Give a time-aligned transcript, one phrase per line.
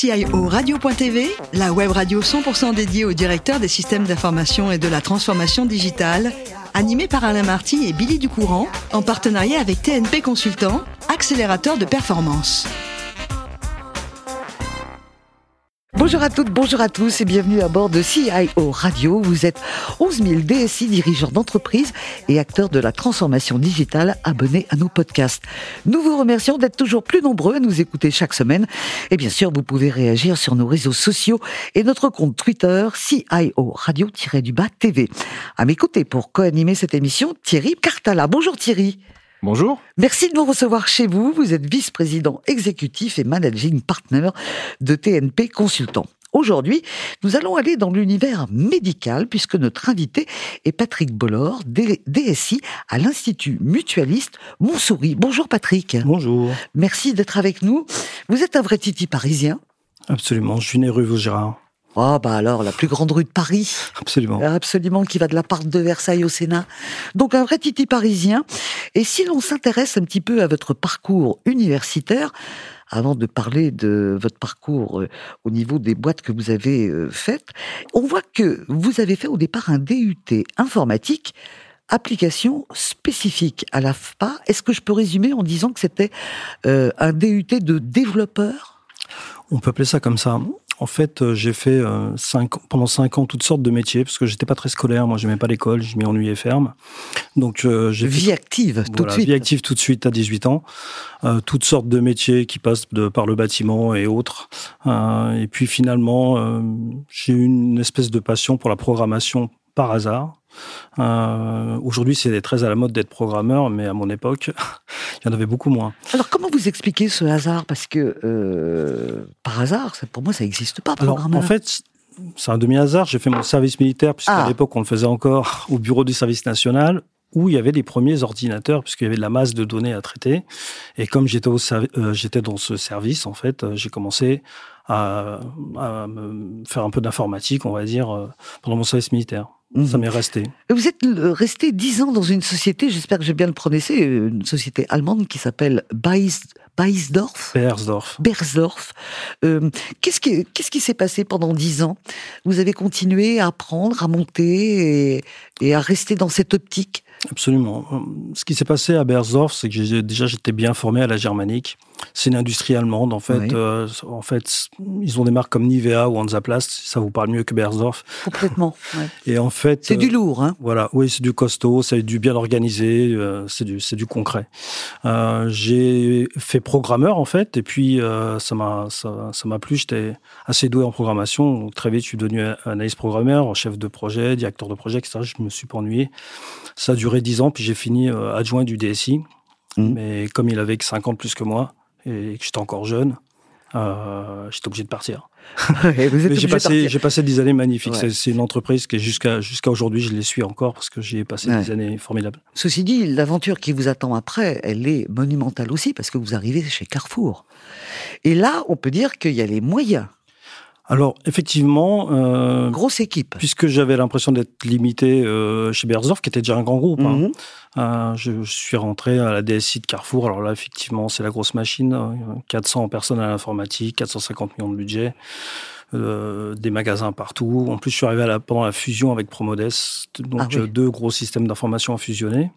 [0.00, 5.00] CIO Radio.tv, la web radio 100% dédiée au directeur des systèmes d'information et de la
[5.00, 6.32] transformation digitale,
[6.72, 10.82] animée par Alain Marty et Billy Ducourant, en partenariat avec TNP Consultant,
[11.12, 12.68] accélérateur de performance.
[16.08, 19.20] Bonjour à toutes, bonjour à tous et bienvenue à bord de CIO Radio.
[19.20, 19.60] Vous êtes
[20.00, 21.92] 11 000 DSI dirigeants d'entreprise
[22.28, 25.42] et acteurs de la transformation digitale abonnés à nos podcasts.
[25.84, 28.66] Nous vous remercions d'être toujours plus nombreux à nous écouter chaque semaine.
[29.10, 31.40] Et bien sûr, vous pouvez réagir sur nos réseaux sociaux
[31.74, 35.10] et notre compte Twitter CIO Radio-du-Bas TV.
[35.58, 38.28] À m'écouter pour co-animer cette émission, Thierry Cartala.
[38.28, 38.98] Bonjour Thierry.
[39.42, 39.80] Bonjour.
[39.96, 41.32] Merci de nous recevoir chez vous.
[41.32, 44.30] Vous êtes vice-président exécutif et managing partner
[44.80, 46.06] de TNP Consultant.
[46.32, 46.82] Aujourd'hui,
[47.22, 50.26] nous allons aller dans l'univers médical puisque notre invité
[50.64, 55.14] est Patrick Bollor, DSI à l'Institut mutualiste Montsouris.
[55.14, 55.96] Bonjour Patrick.
[56.04, 56.50] Bonjour.
[56.74, 57.86] Merci d'être avec nous.
[58.28, 59.58] Vous êtes un vrai titi parisien.
[60.08, 61.60] Absolument, je suis né rue Vaugirard.
[61.96, 63.74] Ah bah alors, la plus grande rue de Paris.
[64.00, 64.40] Absolument.
[64.40, 66.66] Absolument, qui va de la part de Versailles au Sénat.
[67.14, 68.44] Donc un vrai titi parisien.
[68.94, 72.32] Et si l'on s'intéresse un petit peu à votre parcours universitaire,
[72.90, 75.08] avant de parler de votre parcours euh,
[75.44, 77.50] au niveau des boîtes que vous avez euh, faites,
[77.94, 81.34] on voit que vous avez fait au départ un DUT informatique
[81.88, 84.36] application spécifique à l'AFPA.
[84.46, 86.10] Est-ce que je peux résumer en disant que c'était
[86.66, 88.82] euh, un DUT de développeur?
[89.50, 90.38] On peut appeler ça comme ça.
[90.80, 94.18] En fait, euh, j'ai fait euh, cinq, pendant cinq ans toutes sortes de métiers parce
[94.18, 95.06] que j'étais pas très scolaire.
[95.06, 96.74] Moi, j'aimais pas l'école, je m'y ennuyais ferme.
[97.36, 99.26] Donc, euh, j'ai vie active tout de suite.
[99.26, 100.62] Vie active tout de suite à 18 ans.
[101.46, 104.48] toutes sortes de métiers qui passent de, par le bâtiment et autres.
[104.86, 106.62] et puis finalement,
[107.08, 110.34] j'ai eu une espèce de passion pour la programmation par hasard.
[110.98, 114.50] Euh, Aujourd'hui, c'est très à la mode d'être programmeur, mais à mon époque,
[115.22, 115.94] il y en avait beaucoup moins.
[116.12, 117.64] Alors, comment vous expliquez ce hasard?
[117.64, 121.26] Parce que, euh, par hasard, pour moi, ça n'existe pas, programmeur.
[121.26, 121.82] Alors, en fait,
[122.34, 123.06] c'est un demi-hasard.
[123.06, 124.48] J'ai fait mon service militaire, puisqu'à ah.
[124.48, 127.02] l'époque, on le faisait encore au bureau du service national,
[127.36, 129.92] où il y avait les premiers ordinateurs, puisqu'il y avait de la masse de données
[129.92, 130.42] à traiter.
[130.96, 134.42] Et comme j'étais euh, dans ce service, en fait, j'ai commencé
[134.88, 135.38] à,
[135.78, 138.28] à, me faire un peu d'informatique, on va dire,
[138.62, 139.46] pendant mon service militaire.
[139.74, 140.00] Ça mhm.
[140.00, 140.44] m'est resté.
[140.70, 144.44] Vous êtes resté dix ans dans une société, j'espère que j'ai bien le prononcé, une
[144.44, 145.84] société allemande qui s'appelle
[146.78, 147.52] Beisdorf.
[147.54, 148.16] Bersdorf.
[148.20, 148.92] Bersdorf.
[149.44, 149.68] Euh,
[150.00, 151.96] qu'est-ce qui qu'est-ce qui s'est passé pendant dix ans?
[152.44, 155.24] Vous avez continué à apprendre, à monter et,
[155.60, 157.04] et à rester dans cette optique?
[157.32, 157.84] Absolument.
[158.34, 161.76] Ce qui s'est passé à Bersdorf, c'est que déjà j'étais bien formé à la germanique.
[162.14, 163.52] C'est une industrie allemande en fait.
[163.52, 164.68] Euh, en fait,
[165.02, 166.70] ils ont des marques comme Nivea ou Hansaplast.
[166.70, 168.04] Ça vous parle mieux que Bersdorf.
[168.24, 168.76] Complètement.
[169.26, 170.54] Et en fait, c'est du lourd, hein.
[170.60, 174.46] Voilà, oui, c'est du costaud, c'est du bien organisé, euh, c'est du c'est du concret.
[175.04, 178.00] Euh, j'ai fait programmeur en fait, et puis
[178.38, 179.76] ça m'a ça m'a plu.
[179.76, 180.14] J'étais
[180.46, 181.60] assez doué en programmation.
[181.60, 185.20] Donc, très vite, je suis devenu analyste programmeur, chef de projet, directeur de projet, etc.
[185.22, 186.10] Je me suis pas ennuyé.
[186.76, 189.18] Ça a duré 10 ans, puis j'ai fini euh, adjoint du DSI.
[189.76, 189.92] Mmh.
[189.92, 191.72] Mais comme il avait que 5 ans de plus que moi,
[192.06, 193.16] et que j'étais encore jeune,
[193.74, 195.28] euh, j'étais obligé de partir.
[196.30, 197.94] j'ai passé, j'ai passé des années magnifiques.
[197.94, 201.24] C'est une entreprise qui, jusqu'à jusqu'à aujourd'hui, je les suis encore parce que j'y ai
[201.24, 202.40] passé des années formidables.
[202.54, 206.62] Ceci dit, l'aventure qui vous attend après, elle est monumentale aussi parce que vous arrivez
[206.62, 207.44] chez Carrefour.
[208.24, 210.06] Et là, on peut dire qu'il y a les moyens
[210.88, 213.34] alors effectivement, euh, grosse équipe.
[213.38, 217.00] Puisque j'avais l'impression d'être limité euh, chez Bersdorf, qui était déjà un grand groupe.
[217.00, 217.16] Hein.
[217.16, 217.32] Mhm.
[217.76, 220.26] Euh, je, suis rentré à la DSI de Carrefour.
[220.26, 222.40] Alors là, effectivement, c'est la grosse machine.
[222.48, 225.14] 400 personnes à l'informatique, 450 millions de budget.
[225.92, 227.66] des magasins partout.
[227.68, 229.68] En plus, je suis arrivé à la, pendant la fusion avec Promodes,
[230.20, 232.50] donc ah deux gros systèmes d'information à fusionner.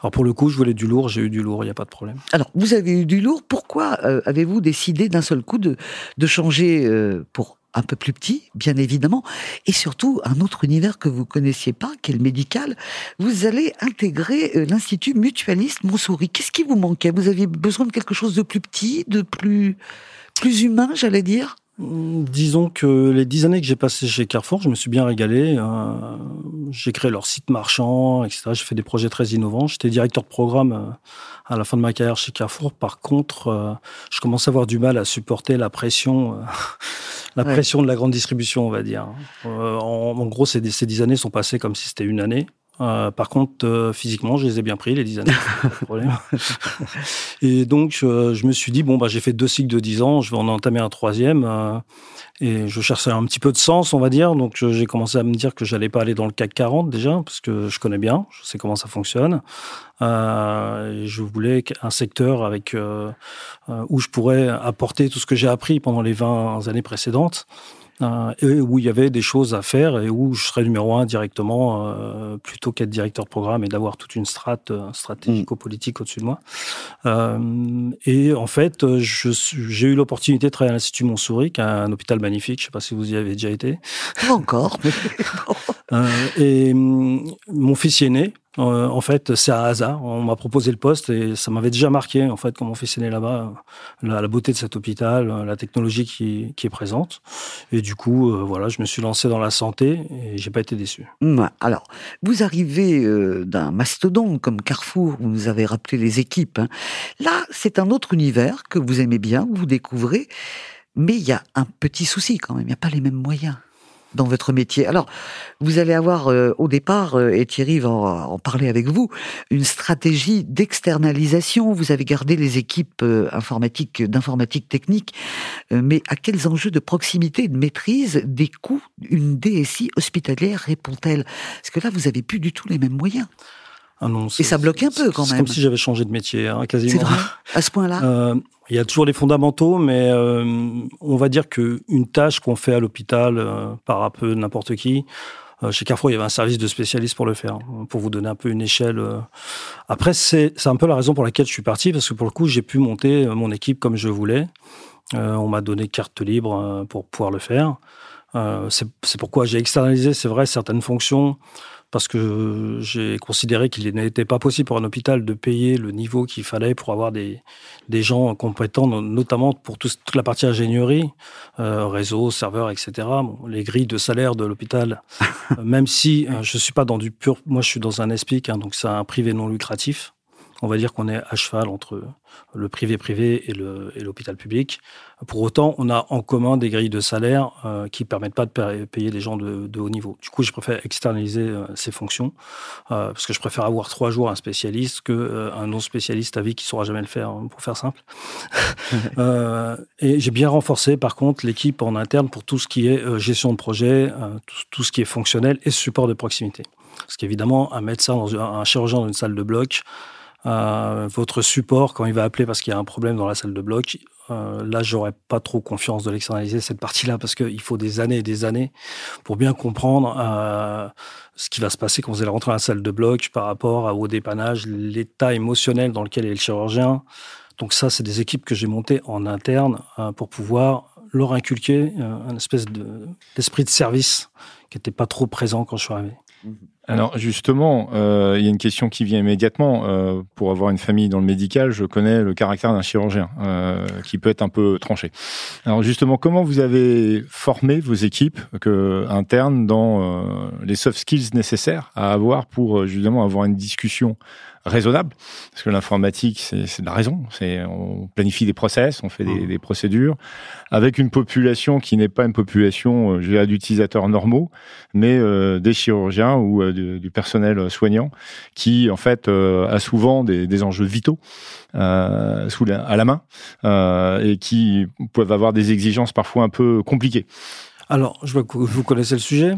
[0.00, 1.74] Alors pour le coup, je voulais du lourd, j'ai eu du lourd, il n'y a
[1.74, 2.18] pas de problème.
[2.32, 3.92] Alors vous avez eu du lourd, pourquoi
[4.26, 5.76] avez-vous décidé d'un seul coup de,
[6.16, 6.88] de changer
[7.32, 9.22] pour un peu plus petit, bien évidemment,
[9.66, 12.76] et surtout un autre univers que vous connaissiez pas, qui est le médical?
[13.18, 16.30] Vous allez intégrer euh, l'Institut mutualiste Montsouris.
[16.30, 17.10] Qu'est-ce qui vous manquait?
[17.10, 19.76] Vous aviez besoin de quelque chose de plus petit, de plus,
[20.34, 21.56] plus humain, j'allais dire?
[21.78, 25.56] Disons que les dix années que j'ai passées chez Carrefour, je me suis bien régalé.
[25.58, 25.92] Euh,
[26.70, 28.50] j'ai créé leur site marchand, etc.
[28.52, 29.68] J'ai fait des projets très innovants.
[29.68, 30.90] J'étais directeur de programme euh,
[31.46, 32.72] à la fin de ma carrière chez Carrefour.
[32.72, 33.78] Par contre,
[34.10, 36.38] je commençais à avoir du mal à supporter la pression
[37.38, 39.06] la pression de la grande distribution, on va dire.
[39.46, 42.46] Euh, en, gros, ces, ces dix années sont passées comme si c'était une année.
[42.78, 45.32] Par contre, physiquement, je les ai bien pris, les 10 années.
[45.62, 46.12] pas de problème.
[47.42, 50.20] et donc, je me suis dit, bon, bah, j'ai fait deux cycles de 10 ans,
[50.20, 51.82] je vais en entamer un troisième.
[52.40, 54.34] et je cherchais un petit peu de sens, on va dire.
[54.34, 57.20] Donc, j'ai commencé à me dire que j'allais pas aller dans le CAC 40 déjà,
[57.24, 59.42] parce que je connais bien, je sais comment ça fonctionne.
[60.00, 63.10] Euh, je voulais un secteur avec euh,
[63.68, 67.46] euh, où je pourrais apporter tout ce que j'ai appris pendant les 20 années précédentes.
[68.00, 71.06] Et où il y avait des choses à faire et où je serais numéro un
[71.06, 71.94] directement
[72.42, 76.40] plutôt qu'être directeur de programme et d'avoir toute une strate stratégico-politique au-dessus de moi.
[78.06, 82.20] et en fait, j'ai eu l'opportunité de travailler à l'Institut Montsouris, qui est un hôpital
[82.20, 82.60] magnifique.
[82.60, 83.78] Je ne sais pas si vous y avez déjà été.
[84.26, 84.78] Pas encore.
[86.36, 88.32] et hum, mon fils y est né.
[88.58, 90.04] Euh, en fait, c'est un hasard.
[90.04, 92.88] On m'a proposé le poste et ça m'avait déjà marqué, en fait, comment on fait
[93.00, 93.54] né là-bas,
[94.02, 97.22] la, beauté de cet hôpital, la technologie qui, est présente.
[97.72, 100.60] Et du coup, euh, voilà, je me suis lancé dans la santé et j'ai pas
[100.60, 101.06] été déçu.
[101.60, 101.84] Alors,
[102.22, 106.58] vous arrivez euh, d'un mastodonte comme Carrefour, vous nous avez rappelé les équipes.
[106.58, 106.68] Hein.
[107.20, 110.28] Là, c'est un autre univers que vous aimez bien, vous découvrez.
[110.96, 113.14] Mais il y a un petit souci quand même, il n'y a pas les mêmes
[113.14, 113.56] moyens
[114.14, 114.86] dans votre métier.
[114.86, 115.06] Alors,
[115.60, 119.08] vous allez avoir euh, au départ, euh, et Thierry va en, parler avec vous,
[119.50, 121.72] une stratégie d'externalisation.
[121.72, 125.14] Vous avez gardé les équipes euh, informatiques, d'informatique technique,
[125.70, 131.24] mais à quels enjeux de proximité et de maîtrise des coûts une DSI hospitalière répond-elle?
[131.24, 133.26] Parce que là, vous avez plus du tout les mêmes moyens.
[134.00, 135.30] Ah non, et ça bloque un peu quand même.
[135.30, 137.00] C'est comme si j'avais changé de métier, hein, quasiment.
[137.00, 137.16] C'est vrai,
[137.54, 138.34] à ce point-là.
[138.70, 140.44] Il y a toujours les fondamentaux, mais euh,
[141.00, 145.06] on va dire qu'une tâche qu'on fait à l'hôpital euh, par un peu n'importe qui,
[145.62, 147.58] euh, chez Carrefour, il y avait un service de spécialistes pour le faire,
[147.88, 149.02] pour vous donner un peu une échelle.
[149.88, 152.30] Après, c'est un peu la raison pour laquelle je suis parti, parce que pour le
[152.30, 154.46] coup, j'ai pu monter mon équipe comme je voulais.
[155.14, 157.76] on m'a donné carte libre pour pouvoir le faire.
[158.68, 161.38] c'est pourquoi j'ai externalisé, c'est vrai, certaines fonctions
[161.90, 166.24] parce que j'ai considéré qu'il n'était pas possible pour un hôpital de payer le niveau
[166.24, 167.42] qu'il fallait pour avoir des,
[167.88, 171.08] des gens compétents, notamment pour toute la partie ingénierie,
[171.60, 173.08] euh, réseau, serveur, etc.
[173.46, 175.02] les grilles de salaire de l'hôpital,
[175.62, 178.48] même si euh, je suis pas dans du pur, moi je suis dans un ESPIC,
[178.50, 180.12] hein, donc c'est un privé non lucratif
[180.62, 182.02] on va dire qu'on est à cheval entre
[182.54, 184.80] le privé-privé et l'hôpital public.
[185.26, 188.46] Pour autant, on a en commun des grilles de salaire euh, qui ne permettent pas
[188.46, 190.18] de payer des gens de, haut niveau.
[190.20, 192.32] Du coup, je préfère externaliser euh, ces fonctions
[192.90, 196.64] euh, parce que je préfère avoir trois jours un spécialiste qu'un non-spécialiste à vie qui
[196.64, 198.02] ne saura jamais le faire, hein, pour faire simple.
[199.98, 203.52] et j'ai bien renforcé, par contre, l'équipe en interne pour tout ce qui est gestion
[203.52, 204.12] de projet,
[204.70, 206.62] tout, ce qui est fonctionnel et support de proximité.
[206.98, 209.82] Parce qu'évidemment, un médecin, dans un chirurgien dans une salle de bloc,
[210.44, 213.54] votre support quand il va appeler parce qu'il y a un problème dans la salle
[213.54, 213.98] de bloc.
[214.30, 218.18] Euh, là, j'aurais pas trop confiance de l'externaliser cette partie-là parce qu'il faut des années
[218.18, 218.72] et des années
[219.24, 220.88] pour bien comprendre euh,
[221.34, 223.46] ce qui va se passer quand vous allez rentrer dans la salle de bloc par
[223.46, 227.02] rapport au dépannage, l'état émotionnel dans lequel est le chirurgien.
[227.58, 231.90] Donc ça, c'est des équipes que j'ai montées en interne euh, pour pouvoir leur inculquer
[231.98, 232.66] un espèce
[233.34, 234.28] d'esprit de, service
[234.68, 236.12] qui n'était pas trop présent quand je suis arrivé.
[236.44, 236.50] Mmh.
[236.88, 239.82] Alors justement, euh, il y a une question qui vient immédiatement.
[239.84, 243.86] Euh, pour avoir une famille dans le médical, je connais le caractère d'un chirurgien euh,
[244.04, 245.12] qui peut être un peu tranché.
[245.66, 251.90] Alors justement, comment vous avez formé vos équipes que, internes dans les soft skills nécessaires
[251.94, 254.16] à avoir pour justement avoir une discussion
[254.68, 255.14] raisonnable,
[255.50, 257.24] parce que l'informatique, c'est de la raison.
[257.40, 259.46] On planifie des process, on fait des, mmh.
[259.46, 260.16] des procédures,
[260.70, 264.50] avec une population qui n'est pas une population euh, d'utilisateurs normaux,
[264.94, 268.10] mais euh, des chirurgiens ou euh, du, personnel soignant,
[268.54, 271.18] qui en fait a souvent des, des enjeux vitaux
[271.74, 273.22] euh, sous la, à la main
[274.22, 277.26] et qui peuvent avoir des exigences parfois un peu compliquées.
[277.90, 279.56] Alors, je vois que vous connaissez le sujet.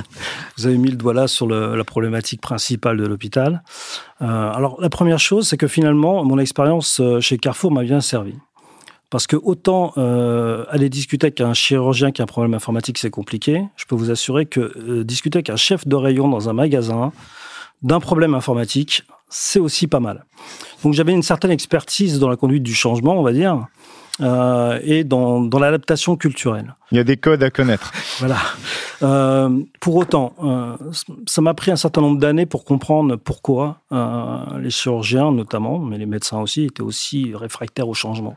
[0.56, 3.62] vous avez mis le doigt là sur le, la problématique principale de l'hôpital.
[4.22, 8.00] Euh, alors, la première chose, c'est que finalement, mon expérience euh, chez Carrefour m'a bien
[8.00, 8.34] servi.
[9.10, 13.10] Parce que autant euh, aller discuter avec un chirurgien qui a un problème informatique, c'est
[13.10, 13.64] compliqué.
[13.76, 17.12] Je peux vous assurer que euh, discuter avec un chef de rayon dans un magasin
[17.82, 20.24] d'un problème informatique, c'est aussi pas mal.
[20.82, 23.66] Donc j'avais une certaine expertise dans la conduite du changement, on va dire
[24.20, 26.74] euh, et dans, dans l'adaptation culturelle.
[26.92, 27.92] Il y a des codes à connaître.
[28.18, 28.36] Voilà.
[29.02, 30.76] Euh, pour autant, euh,
[31.26, 35.98] ça m'a pris un certain nombre d'années pour comprendre pourquoi euh, les chirurgiens, notamment, mais
[35.98, 38.36] les médecins aussi, étaient aussi réfractaires au changement.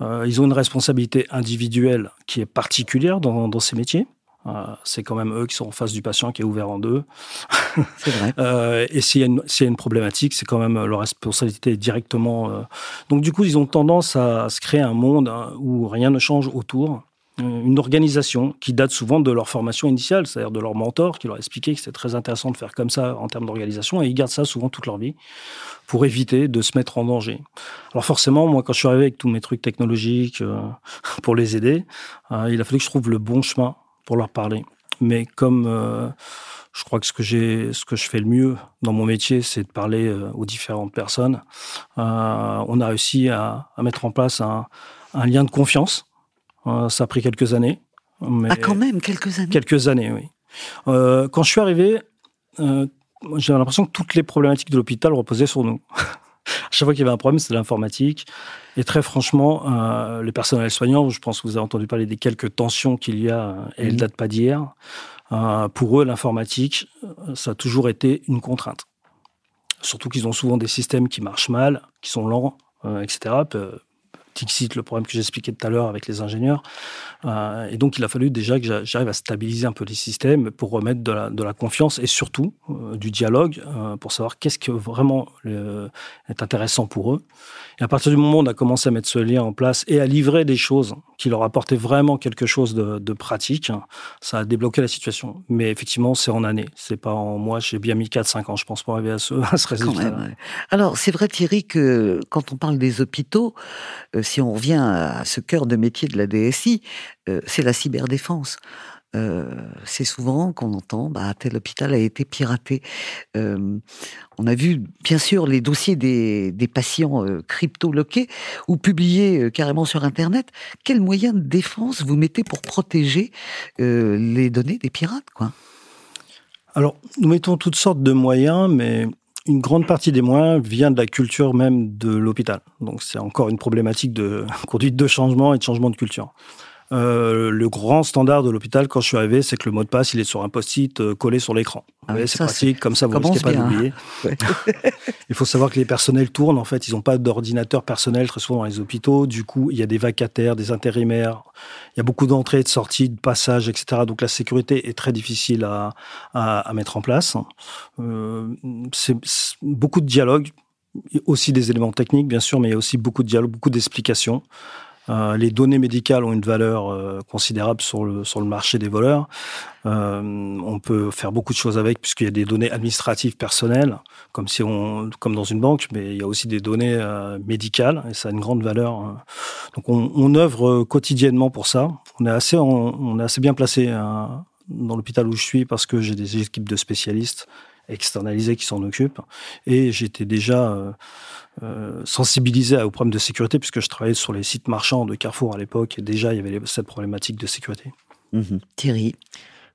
[0.00, 4.06] Euh, ils ont une responsabilité individuelle qui est particulière dans, dans ces métiers.
[4.46, 6.78] Euh, c'est quand même eux qui sont en face du patient qui est ouvert en
[6.78, 7.04] deux.
[7.98, 8.32] C'est vrai.
[8.38, 12.50] euh, et s'il y, y, a une problématique, c'est quand même leur responsabilité directement.
[12.50, 12.62] Euh.
[13.08, 16.18] Donc du coup, ils ont tendance à, se créer un monde hein, où rien ne
[16.18, 17.02] change autour.
[17.38, 21.36] une organisation qui date souvent de leur formation initiale, c'est-à-dire de leur mentor qui leur
[21.36, 24.14] a expliqué que c'était très intéressant de faire comme ça en termes d'organisation, et ils
[24.14, 25.14] gardent ça souvent toute leur vie
[25.86, 27.40] pour éviter de se mettre en danger.
[27.92, 30.60] Alors forcément, moi, quand je suis arrivé avec tous mes trucs technologiques euh,
[31.22, 31.84] pour les aider,
[32.30, 33.74] euh, il a fallu que je trouve le bon chemin
[34.06, 34.64] pour leur parler.
[35.02, 36.08] Mais comme euh,
[36.72, 39.42] je crois que ce que j'ai, ce que je fais le mieux dans mon métier,
[39.42, 41.42] c'est de parler aux différentes personnes.
[41.96, 44.66] on a réussi à, à mettre en place un,
[45.12, 46.06] un lien de confiance
[46.66, 47.80] euh, ça a pris quelques années.
[48.20, 50.28] Mais ah, quand même, quelques années Quelques années, oui.
[50.88, 52.00] Euh, quand je suis arrivé,
[52.60, 52.86] euh,
[53.36, 55.80] j'ai l'impression que toutes les problématiques de l'hôpital reposaient sur nous.
[56.76, 58.26] chaque fois qu'il y avait un problème, c'était l'informatique.
[58.76, 62.16] Et très franchement, euh, les personnels soignants, je pense que vous avez entendu parler des
[62.16, 64.74] quelques tensions qu'il y a, et elles ne datent pas d'hier.
[65.32, 66.88] Euh, pour eux, l'informatique,
[67.34, 68.84] ça a toujours été une contrainte.
[69.80, 72.58] Surtout qu'ils ont souvent des systèmes qui marchent mal, qui sont lents,
[73.02, 73.34] etc.
[74.74, 76.62] Le problème que j'expliquais tout à l'heure avec les ingénieurs.
[77.24, 80.50] Euh, et donc, il a fallu déjà que j'arrive à stabiliser un peu les systèmes
[80.50, 84.38] pour remettre de la, de la confiance et surtout euh, du dialogue euh, pour savoir
[84.38, 87.22] qu'est-ce qui vraiment est intéressant pour eux.
[87.78, 89.84] Et à partir du moment où on a commencé à mettre ce lien en place
[89.86, 93.70] et à livrer des choses qui leur apportaient vraiment quelque chose de, de pratique,
[94.20, 95.42] ça a débloqué la situation.
[95.48, 96.66] Mais effectivement, c'est en année.
[96.74, 97.60] C'est pas en mois.
[97.60, 100.16] J'ai bien mis 4-5 ans, je pense, pour arriver à ce, à ce résultat.
[100.70, 103.54] Alors, c'est vrai, Thierry, que quand on parle des hôpitaux,
[104.26, 106.82] si on revient à ce cœur de métier de la DSI,
[107.28, 108.56] euh, c'est la cyberdéfense.
[109.14, 109.46] Euh,
[109.84, 112.82] c'est souvent qu'on entend bah, tel hôpital a été piraté.
[113.36, 113.78] Euh,
[114.36, 118.28] on a vu bien sûr les dossiers des, patients crypto-loqués
[118.68, 120.50] ou publiés carrément sur Internet.
[120.84, 123.30] Quels moyens de défense vous mettez pour protéger
[123.78, 125.52] les données des pirates quoi?
[126.74, 129.06] Alors, nous mettons toutes sortes de moyens, mais
[129.46, 132.60] une grande partie des moyens vient de la culture même de l'hôpital.
[132.80, 136.32] Donc c'est encore une problématique de conduite de changement et de changement de culture.
[136.92, 139.88] Euh, le grand standard de l'hôpital quand je suis arrivé, c'est que le mot de
[139.88, 141.84] passe, il est sur un post-it euh, collé sur l'écran.
[142.06, 143.92] Ah c'est pratique, comme ça vous risquez pas d'oublier.
[145.28, 148.38] il faut savoir que les personnels tournent, en fait, ils n'ont pas d'ordinateur personnel très
[148.38, 149.26] souvent dans les hôpitaux.
[149.26, 151.42] Du coup, il y a des vacataires, des intérimaires,
[151.94, 154.02] il y a beaucoup d'entrées et de sorties, de passages, etc.
[154.06, 155.94] Donc la sécurité est très difficile à,
[156.34, 157.36] à, mettre en place.
[157.98, 158.54] Euh,
[158.92, 159.16] c'est
[159.60, 160.50] beaucoup de dialogue,
[161.26, 163.70] aussi des éléments techniques, bien sûr, mais il y a aussi beaucoup de dialogue, beaucoup
[163.70, 164.42] d'explications.
[165.08, 168.88] Euh, les données médicales ont une valeur euh, considérable sur le, sur le marché des
[168.88, 169.28] voleurs.
[169.84, 170.20] Euh,
[170.64, 173.98] on peut faire beaucoup de choses avec, puisqu'il y a des données administratives personnelles,
[174.32, 176.98] comme, si on, comme dans une banque, mais il y a aussi des données
[177.46, 179.24] médicales, et ça a une grande valeur.
[179.76, 181.92] Donc on, œuvre quotidiennement pour ça.
[182.18, 183.86] On est assez, on, est assez bien placé
[184.68, 187.46] dans l'hôpital où je suis, parce que j'ai des équipes de spécialistes
[187.88, 189.20] externalisés qui s'en occupent.
[189.66, 190.96] Et j'étais déjà
[191.62, 195.54] euh, sensibilisé aux problèmes de sécurité, puisque je travaillais sur les sites marchands de Carrefour
[195.54, 197.92] à l'époque, et déjà il y avait cette problématique de sécurité.
[198.32, 198.60] Mhm.
[198.76, 199.14] Thierry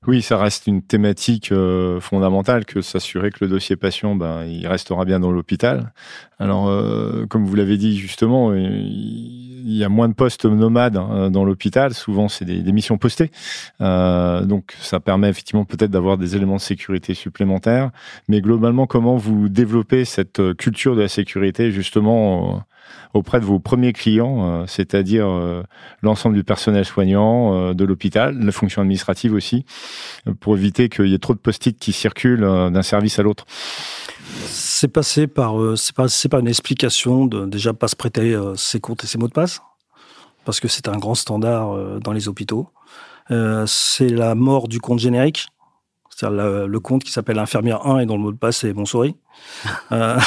[0.08, 4.66] oui, ça reste une thématique euh, fondamentale que s'assurer que le dossier patient, ben, il
[4.66, 5.92] restera bien dans l'hôpital.
[6.40, 11.30] Alors, euh, comme vous l'avez dit justement, il y a moins de postes nomades hein,
[11.30, 11.94] dans l'hôpital.
[11.94, 13.30] Souvent, c'est des, des, missions postées.
[13.80, 17.92] Euh, donc, ça permet effectivement peut-être d'avoir des éléments de sécurité supplémentaires.
[18.26, 22.64] Mais globalement, comment vous développez cette culture de la sécurité justement
[23.14, 25.62] auprès de vos premiers clients, euh, c'est-à-dire euh,
[26.02, 29.64] l'ensemble du personnel soignant euh, de l'hôpital, la fonction administrative aussi,
[30.40, 33.44] pour éviter qu'il y ait trop de post-it qui circulent d'un service à l'autre
[34.46, 39.04] C'est passé par, c'est passé par une explication de déjà pas se prêter ses comptes
[39.04, 39.60] et ses mots de passe,
[40.44, 42.68] parce que c'est un grand standard dans les hôpitaux.
[43.66, 45.48] c'est la mort du compte générique
[46.14, 49.16] c'est-à-dire le, compte qui s'appelle infirmière 1 et dont le mot de passe est souris.
[49.92, 50.18] euh,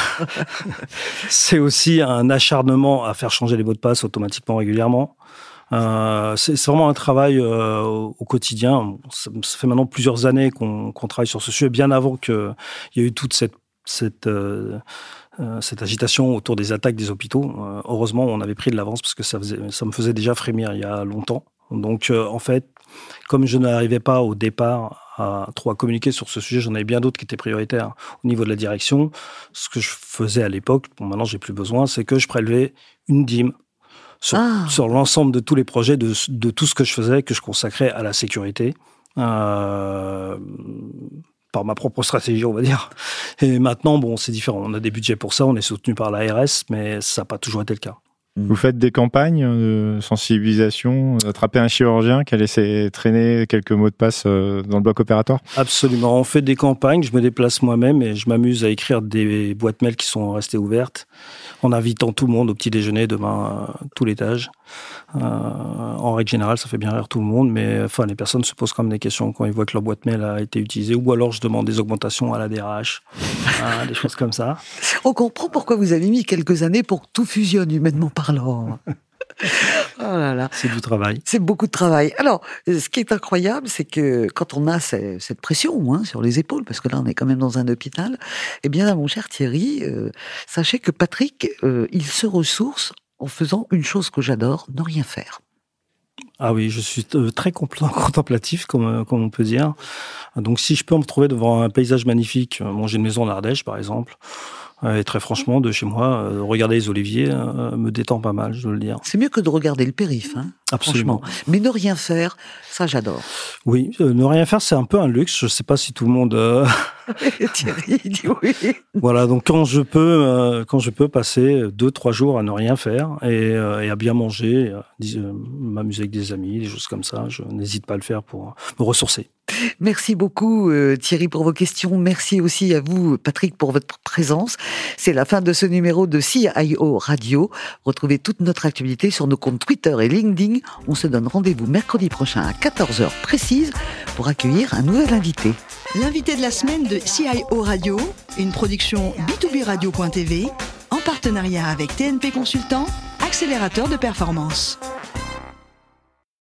[1.28, 5.16] c'est aussi un acharnement à faire changer les mots de passe automatiquement régulièrement.
[5.72, 8.98] Euh, c'est vraiment un travail euh, au, quotidien.
[9.10, 12.54] Ça, fait maintenant plusieurs années qu'on travaille sur ce sujet, bien avant qu'il
[12.94, 14.78] y ait eu toute cette, cette, euh,
[15.40, 17.56] euh, cette agitation autour des attaques des hôpitaux.
[17.84, 20.72] heureusement, on avait pris de l'avance parce que ça, faisait, ça me faisait déjà frémir
[20.72, 21.44] il y a longtemps.
[21.72, 22.68] Donc, en fait,
[23.28, 26.60] comme je n'arrivais pas au départ à trop à communiquer sur ce sujet.
[26.60, 29.10] J'en avais bien d'autres qui étaient prioritaires au niveau de la direction.
[29.52, 32.74] Ce que je faisais à l'époque, bon, maintenant j'ai plus besoin, c'est que je prélevais
[33.08, 33.52] une dîme
[34.20, 34.66] sur, ah.
[34.68, 37.40] sur l'ensemble de tous les projets, de, de, tout ce que je faisais, que je
[37.40, 38.74] consacrais à la sécurité.
[39.18, 40.36] Euh,
[41.52, 42.90] par ma propre stratégie, on va dire.
[43.40, 44.60] Et maintenant, bon, c'est différent.
[44.62, 47.38] On a des budgets pour ça, on est soutenu par l'ARS, mais ça n'a pas
[47.38, 47.96] toujours été le cas.
[48.38, 53.88] Vous faites des campagnes de sensibilisation, attraper un chirurgien qui a laissé traîner quelques mots
[53.88, 55.40] de passe euh, dans le bloc opératoire?
[55.56, 56.20] Absolument.
[56.20, 59.80] On fait des campagnes, je me déplace moi-même et je m'amuse à écrire des boîtes
[59.80, 61.06] mail qui sont restées ouvertes
[61.62, 64.50] en invitant tout le monde au petit déjeuner demain, euh, tout l'étage.
[65.14, 68.44] Euh, en règle générale, ça fait bien rire tout le monde, mais enfin, les personnes
[68.44, 70.58] se posent quand même des questions quand ils voient que leur boîte mail a été
[70.58, 73.02] utilisée, ou alors je demande des augmentations à la DRH,
[73.88, 74.58] des choses comme ça.
[75.04, 78.25] On comprend pourquoi vous avez mis quelques années pour que tout fusionne humainement parlant.
[80.00, 81.20] oh C'est du travail.
[81.24, 82.14] C'est beaucoup de travail.
[82.18, 86.38] Alors, ce qui est incroyable, c'est que quand on a cette pression hein, sur les
[86.38, 88.18] épaules, parce que là, on est quand même dans un hôpital,
[88.62, 90.10] eh bien, mon cher Thierry, euh,
[90.46, 95.02] sachez que Patrick, euh, il se ressource en faisant une chose que j'adore, ne rien
[95.02, 95.40] faire.
[96.38, 99.74] Ah oui, je suis euh, très contemplatif, comme, comme on peut dire.
[100.36, 103.64] Donc, si je peux me trouver devant un paysage magnifique, j'ai une maison en Ardèche,
[103.64, 104.16] par exemple,
[104.84, 108.52] et très franchement, de chez moi, euh, regarder les oliviers euh, me détend pas mal,
[108.52, 108.98] je dois le dire.
[109.02, 111.22] C'est mieux que de regarder le périph', hein, Absolument.
[111.46, 112.36] Mais ne rien faire,
[112.68, 113.22] ça j'adore.
[113.64, 115.38] Oui, euh, ne rien faire, c'est un peu un luxe.
[115.38, 116.34] Je ne sais pas si tout le monde.
[117.54, 118.54] Thierry dit oui.
[118.92, 122.76] Voilà, donc quand je peux, quand je peux passer deux, trois jours à ne rien
[122.76, 124.74] faire et, et à bien manger,
[125.32, 128.54] m'amuser avec des amis, des choses comme ça, je n'hésite pas à le faire pour
[128.78, 129.30] me ressourcer.
[129.80, 131.96] Merci beaucoup euh, Thierry pour vos questions.
[131.98, 134.56] Merci aussi à vous Patrick pour votre présence.
[134.96, 137.50] C'est la fin de ce numéro de CIO Radio.
[137.84, 140.58] Retrouvez toute notre actualité sur nos comptes Twitter et LinkedIn.
[140.88, 143.72] On se donne rendez-vous mercredi prochain à 14h précise
[144.16, 145.52] pour accueillir un nouvel invité.
[145.94, 147.98] L'invité de la semaine de CIO Radio,
[148.38, 150.48] une production B2B Radio.tv
[150.90, 152.86] en partenariat avec TNP Consultant,
[153.20, 154.78] accélérateur de performance.